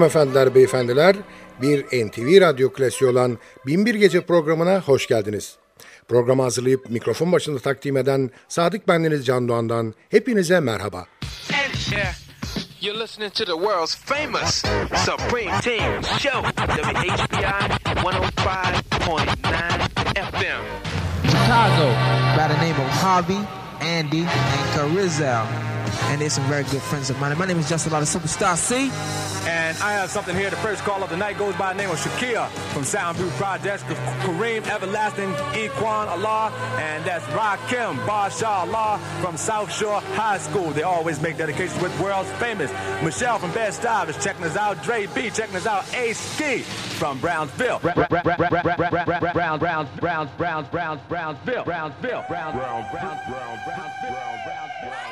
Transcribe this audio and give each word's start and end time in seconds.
Hanımefendiler, 0.00 0.54
beyefendiler, 0.54 1.16
bir 1.62 1.84
NTV 1.84 2.40
Radyo 2.40 2.72
klasiği 2.72 3.10
olan 3.10 3.38
Binbir 3.66 3.94
Gece 3.94 4.20
programına 4.20 4.80
hoş 4.80 5.06
geldiniz. 5.06 5.56
Programı 6.08 6.42
hazırlayıp 6.42 6.90
mikrofon 6.90 7.32
başında 7.32 7.58
takdim 7.58 7.96
eden 7.96 8.30
Sadık 8.48 8.88
Bendeniz 8.88 9.26
Can 9.26 9.48
Doğan'dan 9.48 9.94
hepinize 10.08 10.60
merhaba. 10.60 11.06
You're 12.80 13.02
listening 13.02 13.32
to 13.32 13.44
the 13.44 13.52
world's 13.52 13.94
famous 13.96 14.64
Supreme 15.04 15.60
Team 15.60 16.02
Show, 16.02 16.42
WHBI 16.56 17.44
105.9 17.94 19.30
FM. 20.14 20.62
Chicago, 21.28 21.88
by 22.36 22.48
the 22.48 22.60
name 22.62 22.80
of 22.80 22.88
Harvey, 23.02 23.40
Andy, 23.80 24.20
and 24.20 24.74
Carizel. 24.74 25.69
And 26.10 26.20
they're 26.20 26.30
some 26.30 26.44
very 26.44 26.64
good 26.64 26.82
friends 26.82 27.10
of 27.10 27.20
mine. 27.20 27.36
My 27.38 27.46
name 27.46 27.58
is 27.58 27.68
Justin 27.68 27.92
Lotta 27.92 28.06
Superstar 28.06 28.56
C. 28.56 28.90
And 29.48 29.76
I 29.78 29.92
have 29.92 30.10
something 30.10 30.36
here. 30.36 30.50
The 30.50 30.56
first 30.56 30.82
call 30.82 31.02
of 31.02 31.10
the 31.10 31.16
night 31.16 31.38
goes 31.38 31.54
by 31.56 31.72
the 31.72 31.78
name 31.78 31.90
of 31.90 31.98
Shakia 31.98 32.48
from 32.72 32.84
Soundproof 32.84 33.32
Projects, 33.36 33.82
Kareem 33.84 34.66
Everlasting 34.68 35.32
Equan 35.54 36.08
Allah, 36.08 36.52
and 36.78 37.04
that's 37.04 37.24
Rakim 37.26 37.96
Bashar 38.06 38.68
Allah 38.68 39.00
from 39.20 39.36
South 39.36 39.72
Shore 39.72 40.00
High 40.14 40.38
School. 40.38 40.70
They 40.70 40.82
always 40.82 41.20
make 41.22 41.38
dedications 41.38 41.80
with 41.82 41.98
world's 42.00 42.30
famous. 42.32 42.70
Michelle 43.02 43.38
from 43.38 43.52
Bed 43.52 43.72
Stuy 43.72 44.08
is 44.08 44.22
checking 44.22 44.44
us 44.44 44.56
out. 44.56 44.82
Dre 44.82 45.06
B 45.06 45.30
checking 45.30 45.56
us 45.56 45.66
out. 45.66 45.84
A 45.94 46.12
Ski 46.12 46.58
from 46.98 47.18
Brownsville. 47.18 47.78
Browns, 47.80 47.96
Browns, 49.58 49.60
Browns, 49.60 50.30
Browns, 50.36 50.68
Browns, 50.68 51.00
Brownsville. 51.08 51.64
Brownsville. 51.64 52.24
Browns, 52.28 52.54
Browns, 52.54 52.54
Browns, 52.54 53.20
Browns, 53.26 53.60
Brownsville. 53.64 55.09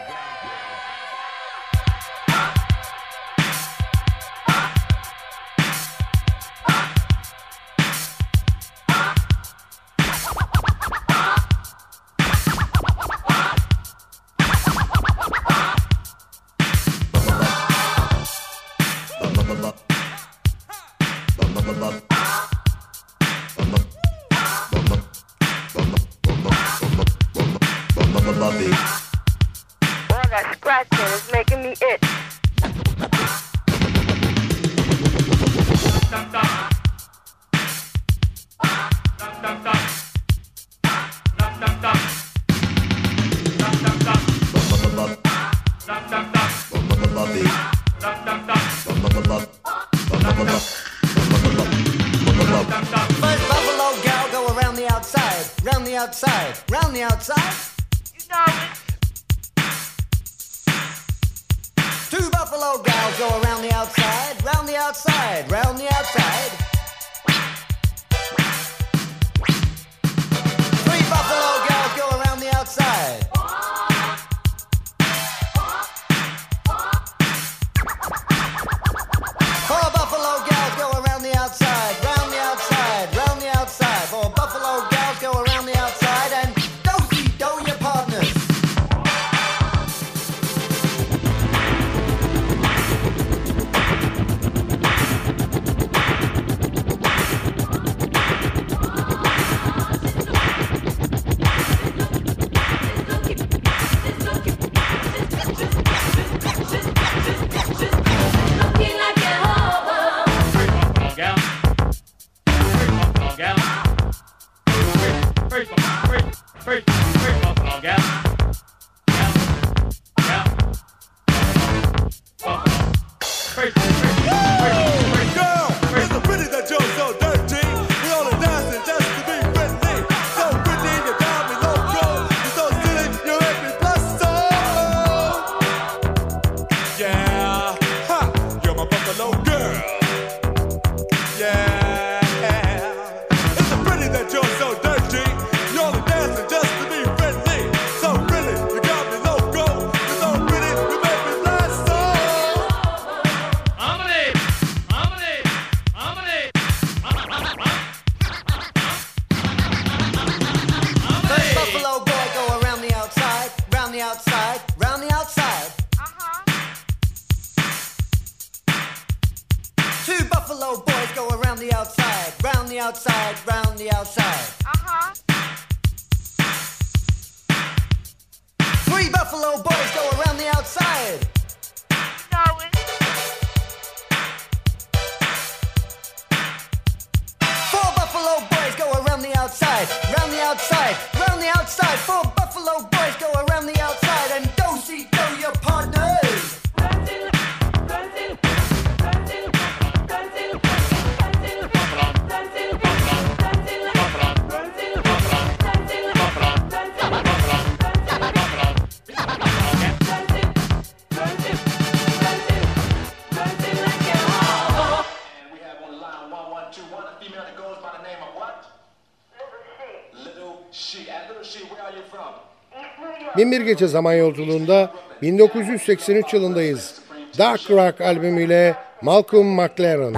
Binbir 223.39 223.61
Gece 223.61 223.87
Zaman 223.87 224.13
Yolculuğunda 224.13 224.95
1983 225.23 226.35
yılındayız. 226.35 227.01
Dark 227.39 227.71
Rock 227.71 228.01
albümüyle 228.01 228.77
Malcolm 229.03 229.47
McLaren. 229.47 230.15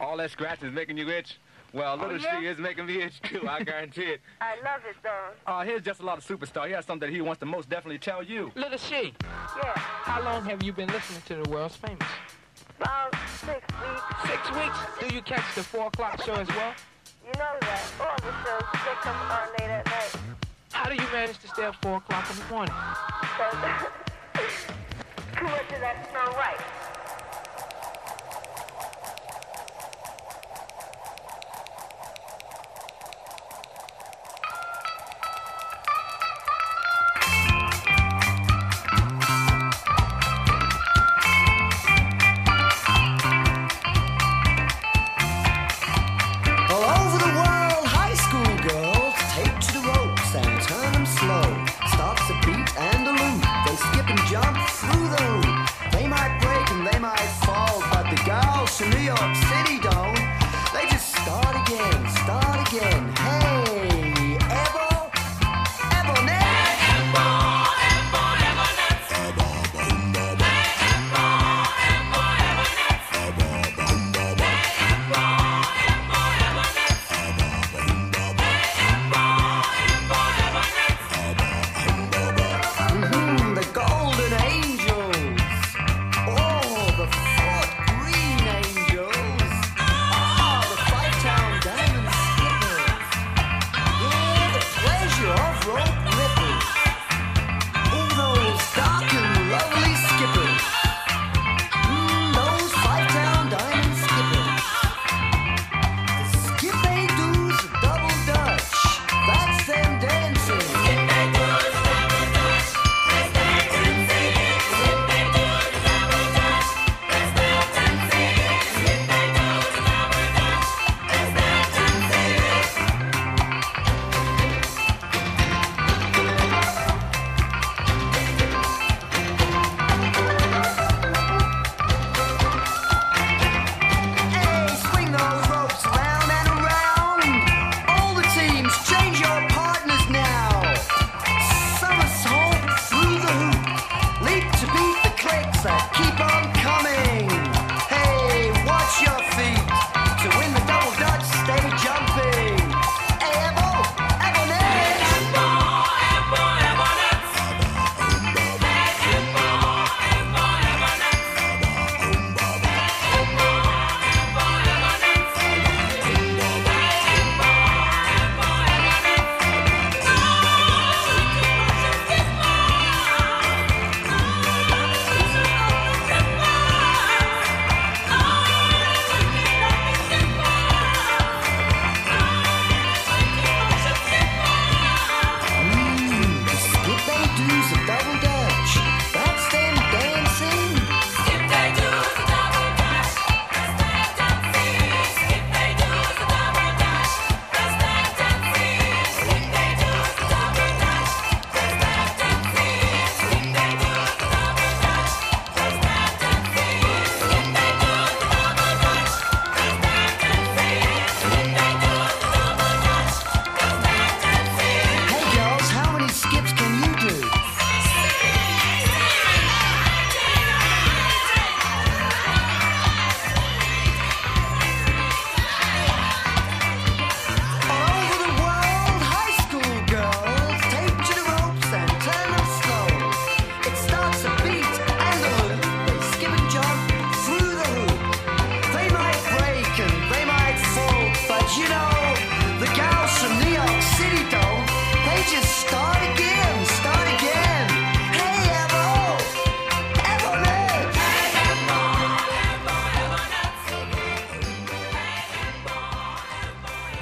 All 0.00 0.18
that 0.18 0.30
scratch 0.30 0.62
is 0.62 0.72
making 0.74 0.98
you 0.98 1.10
itch. 1.10 1.30
Well, 1.72 1.98
Little 1.98 2.16
oh, 2.16 2.42
yeah? 2.42 2.52
İs 2.52 2.58
making 2.58 2.86
me 2.86 3.04
itch 3.04 3.22
too, 3.22 3.38
I 3.38 3.64
guarantee 3.64 4.12
it. 4.12 4.20
I 4.40 4.56
love 4.56 4.84
it, 4.90 4.96
though. 5.02 5.52
Uh, 5.52 5.64
here's 5.64 5.82
just 5.86 6.00
a 6.00 6.06
lot 6.06 6.18
of 6.18 6.24
superstar. 6.24 6.66
He 6.66 6.74
has 6.74 6.84
something 6.84 7.08
that 7.08 7.14
he 7.16 7.22
wants 7.22 7.40
to 7.40 7.46
most 7.46 7.70
definitely 7.70 7.98
tell 7.98 8.22
you. 8.22 8.50
Little 8.54 8.78
She. 8.78 9.14
Yeah. 9.56 9.78
How 10.04 10.22
long 10.22 10.44
have 10.44 10.62
you 10.62 10.72
been 10.74 10.88
listening 10.88 11.22
to 11.28 11.34
the 11.42 11.50
world's 11.50 11.76
famous? 11.76 12.08
About 12.78 13.14
six 13.40 13.62
weeks. 13.80 14.02
Six 14.26 14.50
weeks? 14.50 14.78
Do 15.00 15.14
you 15.14 15.22
catch 15.22 15.54
the 15.54 15.62
4 15.62 15.86
o'clock 15.86 16.22
show 16.24 16.34
as 16.34 16.48
well? 16.48 16.74
You 17.24 17.30
know 17.38 17.54
that 17.60 17.82
all 18.00 18.16
the 18.18 18.32
shows 18.42 18.66
they 18.72 18.94
come 19.00 19.16
on 19.30 19.46
late 19.60 19.70
at 19.70 19.86
night. 19.86 20.16
How 20.72 20.88
do 20.88 20.94
you 20.94 21.08
manage 21.12 21.38
to 21.38 21.48
stay 21.48 21.64
up 21.64 21.76
4 21.80 21.98
o'clock 21.98 22.28
in 22.28 22.36
the 22.36 22.44
morning? 22.50 22.74
Because 23.20 23.54
too 25.38 25.44
much 25.44 25.72
of 25.72 25.80
that 25.80 26.10
Snow 26.10 26.36
Right. 26.36 26.81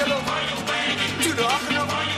Angelo, 0.00 0.18
to 1.22 1.32
the 1.34 1.44
Arsenal. 1.44 2.09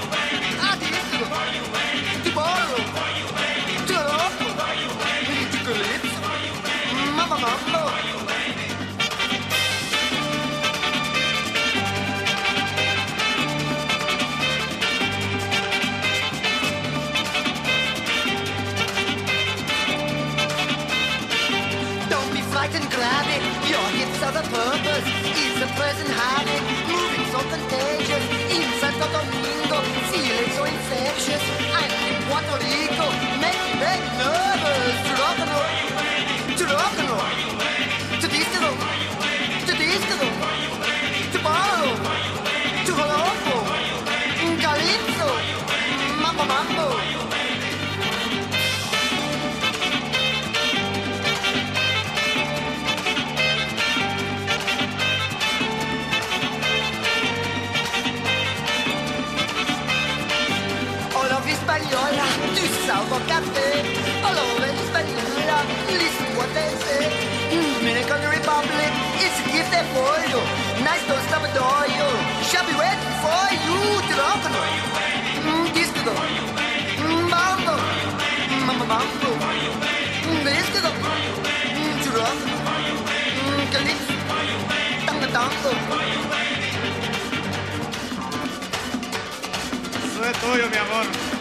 It's 68.53 69.25
is 69.25 69.33
a 69.41 69.45
gift 69.49 69.71
that 69.73 69.87
for 69.97 70.13
you. 70.29 70.41
Nice 70.85 71.01
don't 71.09 71.25
stop 71.25 71.41
the 71.57 71.63
oil. 71.65 72.13
Shall 72.45 72.67
be 72.69 72.77
waiting 72.77 73.15
for 73.25 73.45
you 73.65 73.81
to 74.05 74.13
rock 74.21 74.45
on. 74.45 74.53
Mm, 75.41 75.73
disco 75.73 76.01
go. 76.05 76.13
Mambo. 77.33 77.75
Mmm, 78.53 78.85
mambo. 78.93 79.31
Mm, 80.29 80.45
disco 80.45 80.85
go. 80.85 80.93
Mm, 80.93 81.97
to 82.05 82.11
rock. 82.13 82.39
Mm, 83.41 83.73
tango 85.07 85.27
tango. 85.33 85.71
Eso 90.05 90.21
es 90.29 90.37
tuyo, 90.41 90.69
mi 90.69 90.77
amor. 90.77 91.32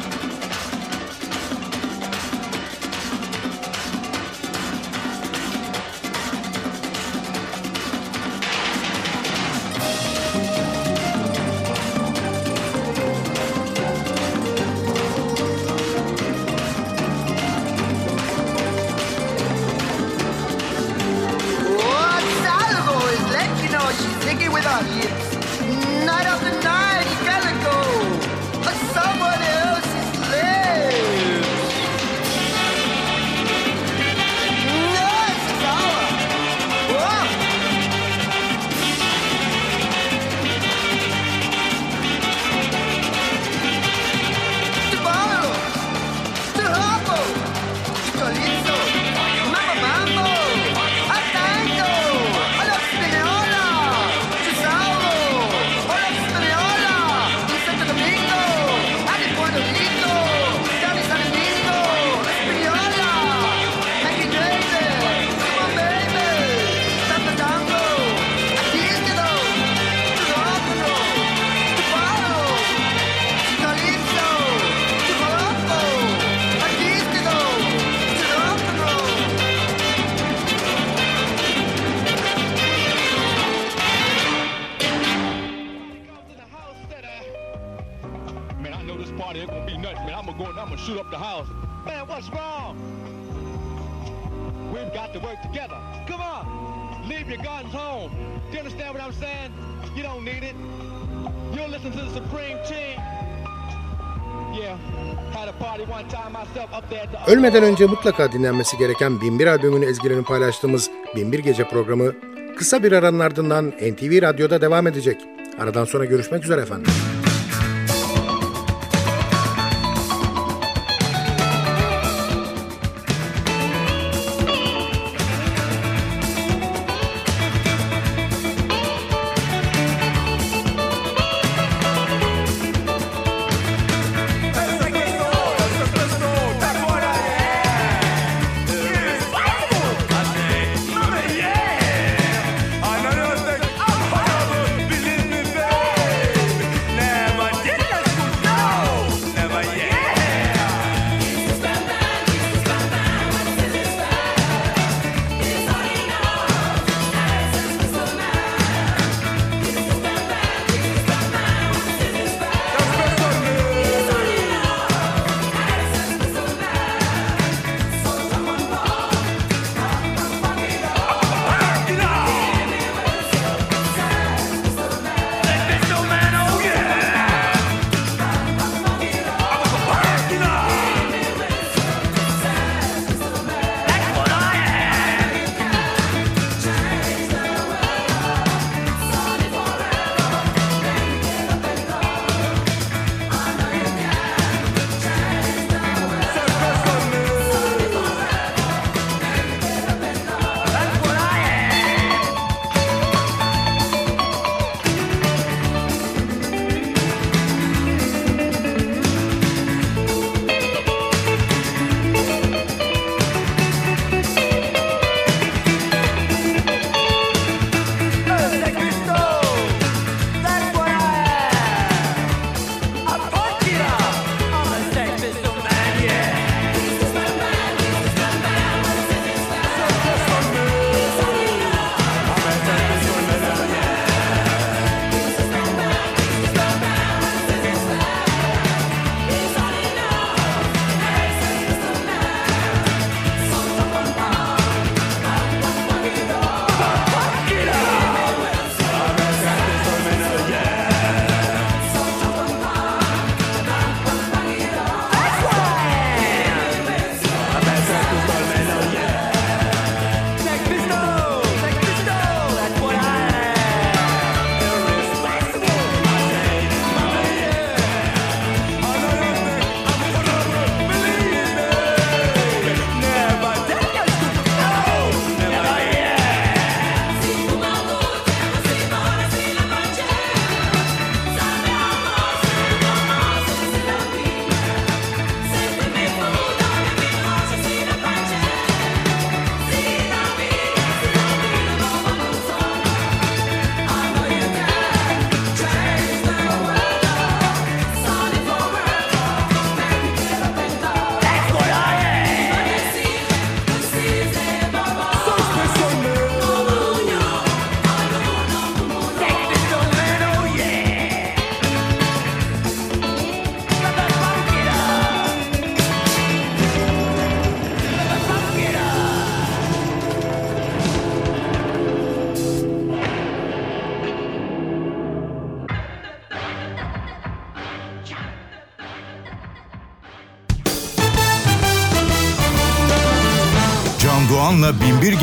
Ölmeden 107.42 107.64
önce 107.64 107.86
mutlaka 107.86 108.32
dinlenmesi 108.32 108.78
gereken 108.78 109.22
Binbir 109.22 109.48
albümünün 109.48 109.88
ezgilerini 109.88 110.24
paylaştığımız 110.24 110.90
Binbir 111.16 111.40
Gece 111.40 111.68
programı 111.68 112.14
kısa 112.58 112.84
bir 112.84 112.92
aranın 112.92 113.20
ardından 113.20 113.68
NTV 113.68 114.22
Radyo'da 114.22 114.62
devam 114.62 114.88
edecek. 114.88 115.22
Aradan 115.60 115.86
sonra 115.86 116.06
görüşmek 116.06 116.44
üzere 116.44 116.62
efendim. 116.62 116.92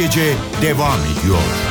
Gece 0.09 0.35
devam 0.63 1.01
ediyor. 1.01 1.68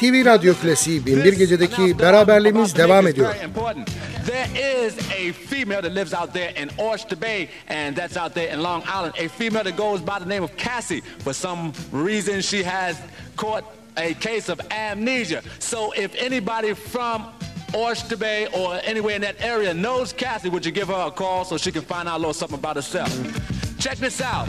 NTV 0.00 0.24
Radyo 0.24 0.54
Klasiği 0.54 1.06
Binbir 1.06 1.32
Gece'deki 1.32 1.98
beraberliğimiz 1.98 2.76
devam 2.76 3.06
ediyor. 3.06 3.34
There 4.26 4.86
is 4.86 4.94
a 4.98 5.32
female 5.32 5.82
that 5.82 5.94
lives 5.94 6.14
out 6.14 6.32
there 6.32 6.62
in 6.62 6.70
Oyster 6.78 7.22
Bay, 7.22 7.48
and 7.68 7.96
that's 7.96 8.16
out 8.16 8.34
there 8.34 8.54
in 8.54 8.62
Long 8.62 8.82
Island. 8.82 9.14
A 9.18 9.28
female 9.28 9.64
that 9.64 9.76
goes 9.76 10.00
by 10.00 10.18
the 10.18 10.28
name 10.28 10.44
of 10.44 10.56
Cassie. 10.56 11.02
For 11.24 11.34
some 11.34 11.72
reason, 11.92 12.40
she 12.40 12.62
has 12.62 12.96
caught 13.36 13.64
a 13.96 14.14
case 14.14 14.52
of 14.52 14.60
amnesia. 14.70 15.42
So 15.58 15.92
if 15.96 16.10
anybody 16.26 16.74
from 16.74 17.22
Oyster 17.74 18.16
Bay 18.16 18.46
or 18.52 18.80
anywhere 18.84 19.16
in 19.16 19.22
that 19.22 19.36
area 19.44 19.74
knows 19.74 20.14
Cassie, 20.14 20.50
would 20.50 20.66
you 20.66 20.72
give 20.72 20.88
her 20.88 21.06
a 21.06 21.10
call 21.10 21.44
so 21.44 21.58
she 21.58 21.72
can 21.72 21.82
find 21.82 22.08
out 22.08 22.16
a 22.16 22.18
little 22.18 22.34
something 22.34 22.58
about 22.58 22.76
herself? 22.76 23.10
Check 23.78 23.98
this 23.98 24.20
out. 24.20 24.48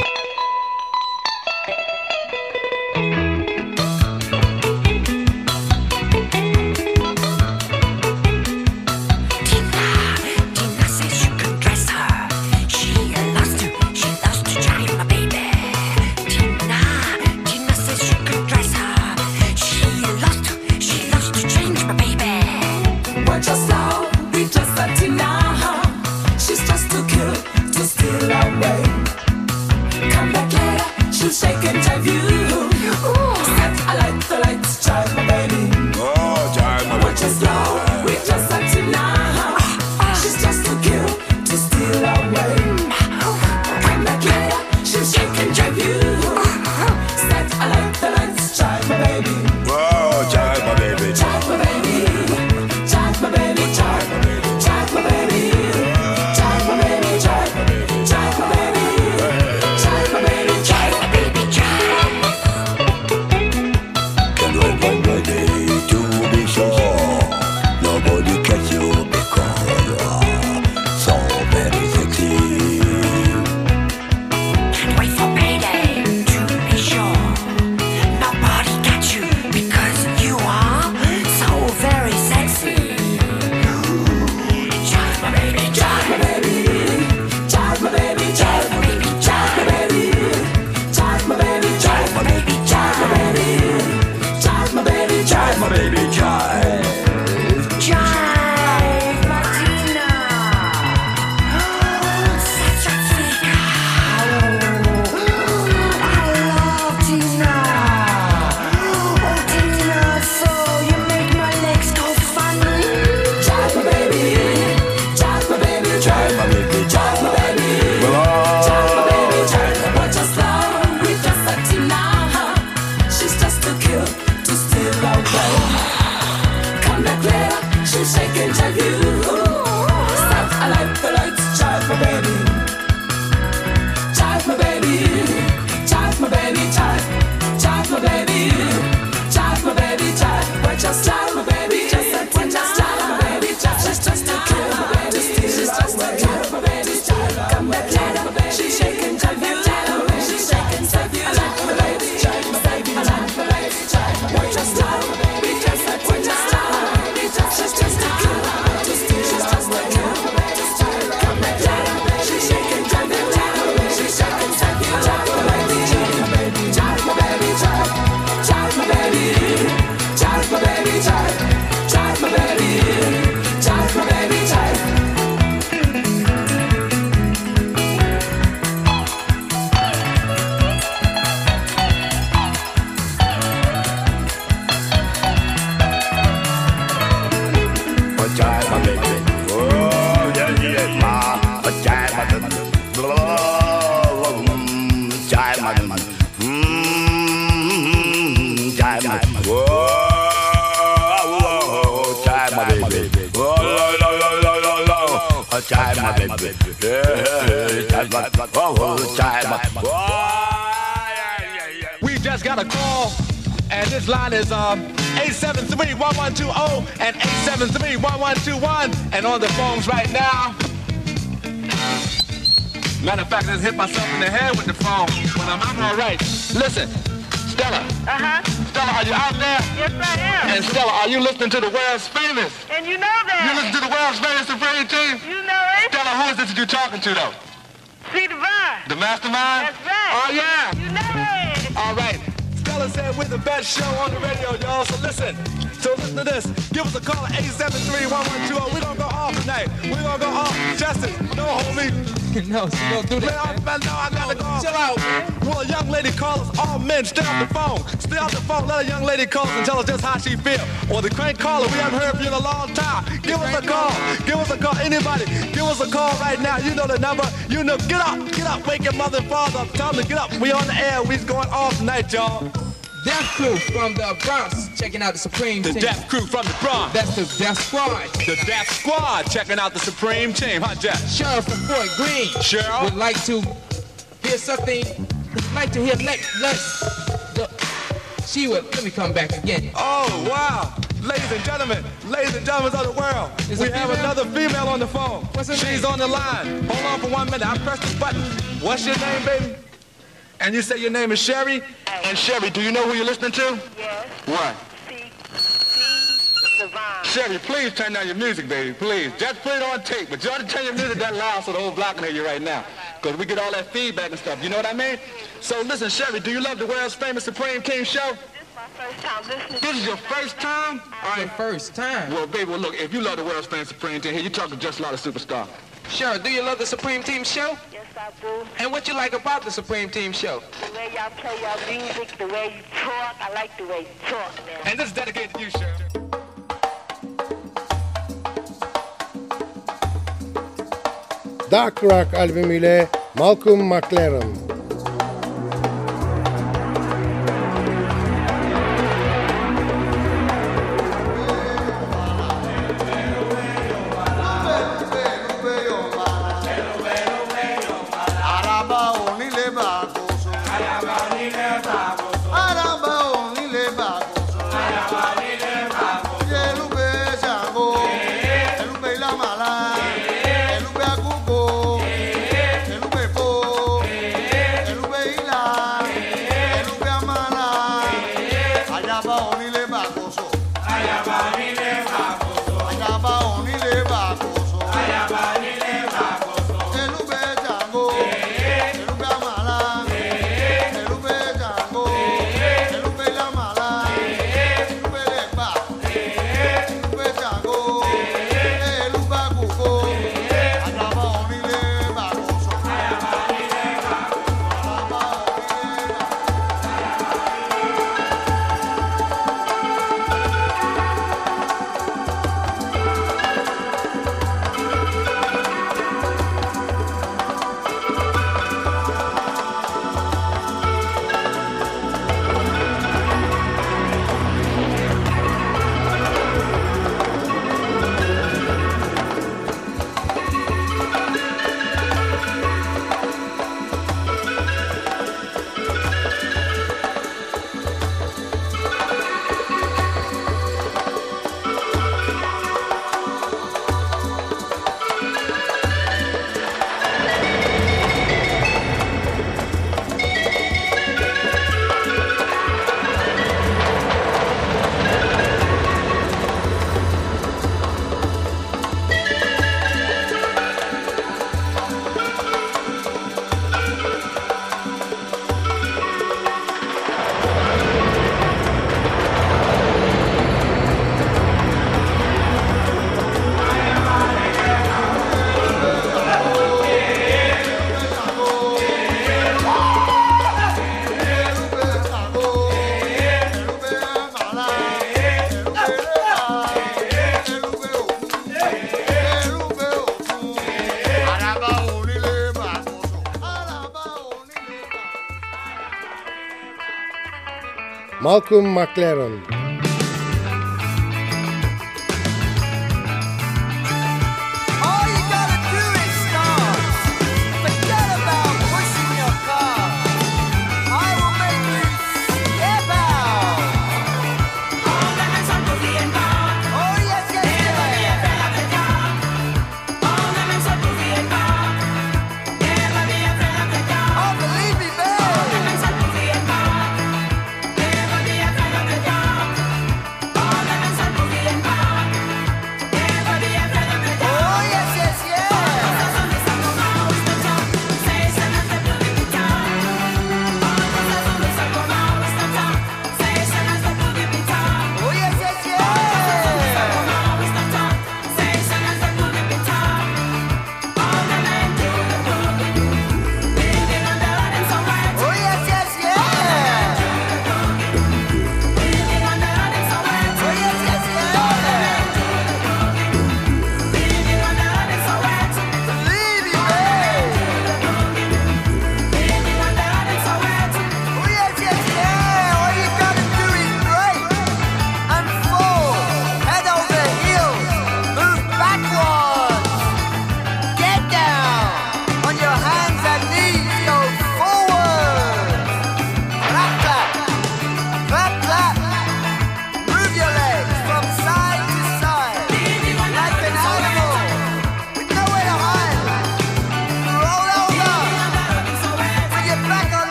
We 212.01 212.17
just 212.17 212.43
got 212.43 212.57
a 212.57 212.65
call, 212.65 213.11
and 213.69 213.87
this 213.91 214.07
line 214.07 214.33
is 214.33 214.51
um 214.51 214.81
873-1120 215.21 216.99
and 216.99 217.15
873-1121. 217.15 219.13
And 219.13 219.25
on 219.27 219.39
the 219.39 219.49
phones 219.49 219.87
right 219.87 220.11
now. 220.11 220.55
Matter 223.05 223.21
of 223.21 223.29
fact, 223.29 223.47
I 223.47 223.53
just 223.53 223.63
hit 223.63 223.75
myself 223.75 224.07
in 224.15 224.19
the 224.21 224.29
head 224.29 224.57
with 224.57 224.65
the 224.65 224.73
phone. 224.73 225.07
But 225.37 225.45
I'm, 225.45 225.61
I'm 225.61 225.79
all 225.83 225.95
right. 225.95 226.19
Listen, 226.57 226.89
Stella. 227.49 227.85
Uh-huh. 228.07 228.41
Stella, 228.73 228.91
are 228.97 229.05
you 229.05 229.13
out 229.13 229.33
there? 229.37 229.61
Yes, 229.77 229.93
I 229.93 230.17
am. 230.17 230.57
And 230.57 230.65
Stella, 230.65 230.91
are 230.91 231.07
you 231.07 231.19
listening 231.19 231.51
to 231.51 231.59
the 231.59 231.69
world's 231.69 232.07
famous? 232.07 232.53
And 232.71 232.87
you 232.87 232.97
know 232.97 233.17
that. 233.29 233.45
You 233.45 233.53
listen 233.61 233.73
to 233.77 233.81
the 233.85 233.93
world's 233.93 234.17
famous 234.17 234.47
Supreme 234.49 234.87
Team? 234.89 235.21
You 235.29 235.41
know 235.45 235.50
who 236.21 236.29
is 236.29 236.37
this 236.37 236.49
that 236.49 236.57
you're 236.57 236.65
talking 236.65 237.01
to, 237.01 237.13
though? 237.13 237.33
See 238.13 238.27
the 238.27 238.35
Divine. 238.35 238.81
The 238.87 238.95
mastermind? 238.95 239.73
That's 239.73 239.81
right. 239.85 240.13
Oh, 240.13 240.29
yeah. 240.29 240.75
You 240.77 240.91
know 240.93 241.13
it. 241.17 241.77
All 241.77 241.95
right. 241.95 242.19
Stella 242.57 242.89
said 242.89 243.15
we're 243.17 243.25
the 243.25 243.37
best 243.39 243.77
show 243.77 243.89
on 244.01 244.11
the 244.13 244.19
radio, 244.19 244.55
y'all. 244.61 244.85
So 244.85 245.01
listen. 245.01 245.35
So 245.79 245.93
listen 245.95 246.17
to 246.17 246.23
this. 246.23 246.45
Give 246.69 246.85
us 246.85 246.95
a 246.95 247.01
call 247.01 247.25
at 247.25 247.33
873-1120. 247.33 248.73
We're 248.73 248.81
going 248.81 248.97
to 248.97 249.01
go 249.01 249.09
off 249.09 249.39
tonight. 249.41 249.67
We're 249.83 250.01
going 250.01 250.19
to 250.19 250.25
go 250.25 250.31
off. 250.31 250.77
Justice, 250.77 251.19
no, 251.35 251.45
homie. 251.45 252.20
no, 252.47 252.69
so 252.69 252.77
don't 252.89 253.09
do 253.09 253.19
that. 253.19 253.61
Man, 253.65 253.79
no, 253.81 253.91
I 253.91 254.09
got 254.09 254.29
to 254.29 254.35
go. 254.35 254.47
Chill 254.61 254.73
out, 254.73 254.97
man. 254.97 255.39
Will 255.41 255.59
a 255.59 255.65
young 255.65 255.89
lady 255.89 256.11
call 256.11 256.39
us? 256.39 256.57
All 256.59 256.79
men, 256.79 257.03
stay 257.03 257.25
off 257.25 257.45
the 257.45 257.53
phone. 257.53 257.99
Stay 257.99 258.17
off 258.17 258.31
the 258.31 258.39
phone. 258.41 258.67
Let 258.67 258.85
a 258.85 258.87
young 258.87 259.03
lady 259.03 259.25
call 259.25 259.43
us 259.43 259.49
and 259.49 259.65
tell 259.65 259.79
us 259.79 259.85
just 259.85 260.01
how 260.01 260.17
she 260.17 260.37
feel. 260.37 260.61
Or 260.89 261.01
the 261.01 261.09
crank 261.09 261.39
caller. 261.39 261.67
We 261.67 261.73
haven't 261.73 261.99
heard 261.99 262.11
from 262.11 262.21
you 262.21 262.27
in 262.27 262.33
a 262.33 262.39
long 262.39 262.73
time. 262.73 263.03
Give 263.21 263.35
us 263.35 263.53
a 263.53 263.67
call. 263.67 263.91
Give 264.25 264.37
us 264.37 264.49
a 264.49 264.57
call. 264.57 264.77
Anybody, 264.77 265.25
give 265.51 265.63
us 265.63 265.81
a 265.81 265.91
call 265.91 266.11
right 266.21 266.39
now. 266.39 266.57
You 266.57 266.73
know 266.73 266.87
the 266.87 266.99
number. 266.99 267.29
You 267.49 267.65
know, 267.65 267.77
get 267.77 267.99
up. 267.99 268.17
Get 268.31 268.47
up. 268.47 268.65
Wake 268.65 268.83
your 268.83 268.93
mother 268.93 269.17
and 269.17 269.27
father 269.27 269.59
up. 269.59 269.71
Tell 269.73 269.91
them 269.91 270.01
to 270.01 270.07
get 270.07 270.17
up. 270.17 270.31
We 270.39 270.53
on 270.53 270.65
the 270.67 270.75
air. 270.75 271.03
We's 271.03 271.25
going 271.25 271.49
off 271.49 271.77
tonight, 271.79 272.13
y'all. 272.13 272.49
Death 273.03 273.25
Crew 273.35 273.57
from 273.57 273.93
the 273.95 274.15
Bronx 274.23 274.69
checking 274.79 275.01
out 275.01 275.13
the 275.13 275.19
Supreme 275.19 275.61
The 275.63 275.69
Team. 275.69 275.73
The 275.75 275.79
Death 275.81 276.07
Crew 276.07 276.25
from 276.27 276.45
the 276.45 276.55
Bronx. 276.61 276.93
That's 276.93 277.15
the 277.15 277.43
Death 277.43 277.59
Squad. 277.59 278.07
The 278.25 278.37
Death 278.45 278.69
Squad 278.71 279.23
checking 279.31 279.57
out 279.57 279.73
the 279.73 279.79
Supreme 279.79 280.33
Team. 280.33 280.61
Huh, 280.61 280.75
Jeff? 280.75 281.09
Sheriff 281.09 281.45
from 281.45 281.57
Fort 281.67 281.89
Greene 281.97 282.27
Cheryl? 282.43 282.83
would 282.83 282.95
like 282.95 283.23
to 283.25 283.41
hear 284.27 284.37
something. 284.37 284.83
Would 285.33 285.53
like 285.55 285.71
to 285.71 285.79
hear 285.83 285.95
let 286.05 286.19
let 286.41 286.55
the, 287.33 287.49
she 288.27 288.47
would 288.47 288.63
let 288.75 288.83
me 288.83 288.91
come 288.91 289.13
back 289.13 289.35
again. 289.43 289.71
Oh, 289.75 290.27
wow. 290.29 290.73
Ladies 291.01 291.31
and 291.31 291.43
gentlemen, 291.43 291.83
ladies 292.07 292.35
and 292.35 292.45
gentlemen 292.45 292.71
of 292.79 292.85
the 292.93 292.99
world, 293.01 293.31
Is 293.49 293.59
we 293.59 293.71
have 293.71 293.89
another 293.89 294.25
female 294.25 294.67
on 294.67 294.79
the 294.79 294.85
phone. 294.85 295.23
What's 295.33 295.49
her 295.49 295.55
She's 295.55 295.81
name? 295.81 295.91
on 295.93 295.97
the 295.99 296.05
line. 296.07 296.63
Hold 296.65 296.85
on 296.85 296.99
for 296.99 297.07
one 297.07 297.25
minute. 297.31 297.47
I 297.47 297.57
press 297.57 297.79
the 297.79 297.99
button. 297.99 298.21
What's 298.61 298.85
your 298.85 298.95
name, 298.99 299.25
baby? 299.25 299.55
And 300.41 300.55
you 300.55 300.63
say 300.63 300.77
your 300.77 300.89
name 300.89 301.11
is 301.11 301.19
Sherry? 301.19 301.61
And 302.03 302.17
Sherry, 302.17 302.49
do 302.49 302.61
you 302.61 302.71
know 302.71 302.83
who 302.83 302.93
you're 302.93 303.05
listening 303.05 303.31
to? 303.33 303.59
Yes. 303.77 304.07
What? 304.25 304.55
See, 304.89 305.11
see 305.37 306.65
Divine. 306.65 307.03
Sherry, 307.03 307.37
please 307.37 307.73
turn 307.75 307.93
down 307.93 308.07
your 308.07 308.15
music, 308.15 308.49
baby, 308.49 308.73
please. 308.73 309.11
Just 309.19 309.39
put 309.41 309.53
it 309.57 309.61
on 309.63 309.83
tape, 309.83 310.09
but 310.09 310.23
you 310.23 310.31
ought 310.31 310.39
to 310.39 310.47
turn 310.47 310.65
your 310.65 310.73
music 310.73 310.97
that 310.97 311.15
loud 311.15 311.43
so 311.43 311.53
the 311.53 311.59
whole 311.59 311.69
block 311.69 311.95
can 311.97 312.05
hear 312.05 312.13
you 312.13 312.25
right 312.25 312.41
now. 312.41 312.65
Because 312.99 313.17
we 313.19 313.25
get 313.27 313.37
all 313.37 313.51
that 313.51 313.67
feedback 313.67 314.09
and 314.09 314.19
stuff. 314.19 314.43
You 314.43 314.49
know 314.49 314.57
what 314.57 314.65
I 314.65 314.73
mean? 314.73 314.97
So 315.41 315.61
listen, 315.61 315.89
Sherry, 315.89 316.19
do 316.19 316.31
you 316.31 316.41
love 316.41 316.57
the 316.57 316.65
world's 316.65 316.95
famous 316.95 317.23
Supreme 317.23 317.61
King 317.61 317.83
show? 317.83 318.11
This 318.13 318.17
is 318.17 318.55
my 318.55 318.67
first 318.83 319.03
time. 319.03 319.59
This 319.61 319.75
is 319.77 319.85
your 319.85 319.97
first 319.97 320.39
time? 320.39 320.81
All 321.03 321.21
The 321.21 321.29
first 321.29 321.75
time. 321.75 322.11
Well, 322.11 322.25
baby, 322.25 322.49
well, 322.49 322.59
look, 322.59 322.73
if 322.79 322.91
you 322.93 323.01
love 323.01 323.17
the 323.17 323.23
world's 323.23 323.45
famous 323.45 323.67
Supreme 323.67 324.01
Team, 324.01 324.13
here, 324.13 324.23
you 324.23 324.31
talking 324.31 324.57
just 324.57 324.79
a 324.79 324.83
lot 324.83 324.93
of 324.95 324.99
superstar. 324.99 325.47
Sheriff, 325.89 326.23
do 326.23 326.29
you 326.31 326.41
love 326.41 326.57
the 326.57 326.65
Supreme 326.65 327.03
Team 327.03 327.23
show? 327.23 327.57
Yes, 327.71 327.85
I 327.97 328.09
do. 328.21 328.47
And 328.59 328.71
what 328.71 328.87
you 328.87 328.93
like 328.93 329.13
about 329.13 329.43
the 329.43 329.51
Supreme 329.51 329.89
Team 329.89 330.13
show? 330.13 330.41
The 330.65 330.73
way 330.77 330.91
y'all 330.95 331.09
play 331.11 331.37
your 331.41 331.83
music, 331.83 332.17
the 332.17 332.27
way 332.27 332.55
you 332.55 332.63
talk. 332.83 333.15
I 333.19 333.31
like 333.33 333.55
the 333.57 333.65
way 333.65 333.81
you 333.81 334.09
talk, 334.09 334.33
man. 334.45 334.59
And 334.65 334.79
this 334.79 334.87
is 334.87 334.93
dedicated 334.93 335.33
to 335.35 335.41
you, 335.41 335.49
Sherry. 335.49 335.75
Duck 341.51 341.81
Rock 341.83 342.13
albümüyle 342.13 342.87
Malcolm 343.15 343.61
McLaren. 343.61 344.50
Malcolm 498.01 498.45
McLaren. 498.45 499.30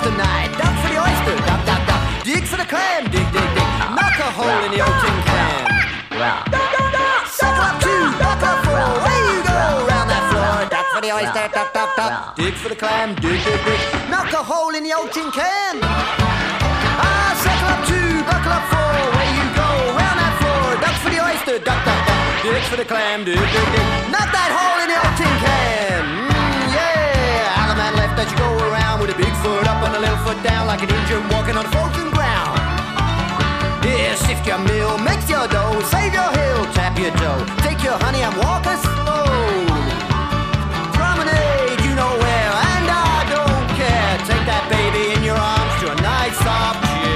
Four 0.00 0.12
for 0.12 0.16
half 0.16 0.16
the 0.16 0.16
night. 0.16 0.50
Duck 0.58 0.74
for 0.82 0.90
the 0.92 0.98
oyster, 1.00 1.36
duck, 1.46 1.64
duck, 1.66 1.86
duck. 1.86 2.24
Dig 2.24 2.44
for 2.44 2.56
the 2.56 2.64
clam, 2.64 3.04
dig, 3.10 3.26
dig, 3.32 3.48
dig. 3.54 3.68
Knock 3.96 4.18
a 4.18 4.30
hole 4.32 4.64
in 4.64 4.72
the 4.72 4.80
old 4.80 4.96
tin 5.00 5.16
can. 5.28 5.64
Circle 7.28 7.64
up 7.64 7.80
two, 7.80 8.04
buck 8.20 8.42
up 8.42 8.58
four, 8.64 9.08
you 9.28 9.40
go. 9.44 9.60
Round 9.88 10.08
that 10.10 10.24
floor, 10.30 10.68
duck 10.68 10.86
for 10.92 11.00
the 11.00 11.12
oyster, 11.12 11.48
duck, 11.52 11.72
duck, 11.72 11.96
duck. 11.96 12.36
Dig 12.36 12.54
for 12.54 12.68
the 12.68 12.76
clam, 12.76 13.14
dig, 13.14 13.44
dig, 13.44 13.60
dig. 13.64 13.80
Knock 14.10 14.32
a 14.32 14.42
hole 14.42 14.74
in 14.74 14.82
the 14.84 14.92
old 14.92 15.12
tin 15.12 15.30
can. 15.32 15.80
Ah, 17.00 17.32
circle 17.40 17.70
up 17.72 17.82
two, 17.88 18.24
buckle 18.28 18.52
up 18.52 18.64
four, 18.72 18.92
away 19.04 19.28
you 19.36 19.46
go. 19.56 19.68
Round 19.96 20.18
that 20.20 20.34
floor, 20.40 20.76
duck 20.84 20.96
for 21.00 21.10
the 21.10 21.20
oyster, 21.20 21.56
duck, 21.64 21.80
duck, 21.84 22.00
duck. 22.06 22.16
Dig 22.44 22.64
for 22.68 22.76
the 22.76 22.84
clam, 22.84 23.24
dig, 23.24 23.36
dig, 23.36 23.68
dig. 23.74 23.86
Knock 24.12 24.28
that 24.32 24.50
hole 24.52 24.79
with 29.10 29.18
a 29.18 29.22
big 29.22 29.34
foot 29.42 29.66
up 29.66 29.82
and 29.82 29.96
a 29.96 30.00
little 30.00 30.16
foot 30.18 30.40
down 30.42 30.66
like 30.66 30.82
an 30.82 30.90
Indian 30.90 31.22
walking 31.30 31.56
on 31.56 31.64
frozen 31.70 32.10
ground. 32.10 32.58
Yeah, 33.84 34.14
sift 34.14 34.46
your 34.46 34.58
meal, 34.58 34.98
mix 34.98 35.28
your 35.28 35.46
dough, 35.48 35.80
save 35.90 36.12
your 36.12 36.30
hill, 36.30 36.64
tap 36.74 36.98
your 36.98 37.10
toe. 37.12 37.44
Take 37.62 37.82
your 37.82 37.98
honey 37.98 38.22
and 38.22 38.36
walk 38.36 38.66
us 38.66 38.82
slow. 38.82 39.24
Promenade, 40.94 41.80
you 41.86 41.94
know 41.94 42.12
where, 42.22 42.52
and 42.70 42.86
I 42.86 43.26
don't 43.34 43.66
care. 43.80 44.18
Take 44.28 44.44
that 44.46 44.64
baby 44.70 45.14
in 45.16 45.24
your 45.24 45.38
arms 45.38 45.74
to 45.80 45.86
a 45.92 45.96
nice 46.02 46.36
soft 46.44 46.84
chair. 46.86 47.10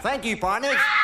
Thank 0.00 0.24
you, 0.24 0.36
partners. 0.36 1.03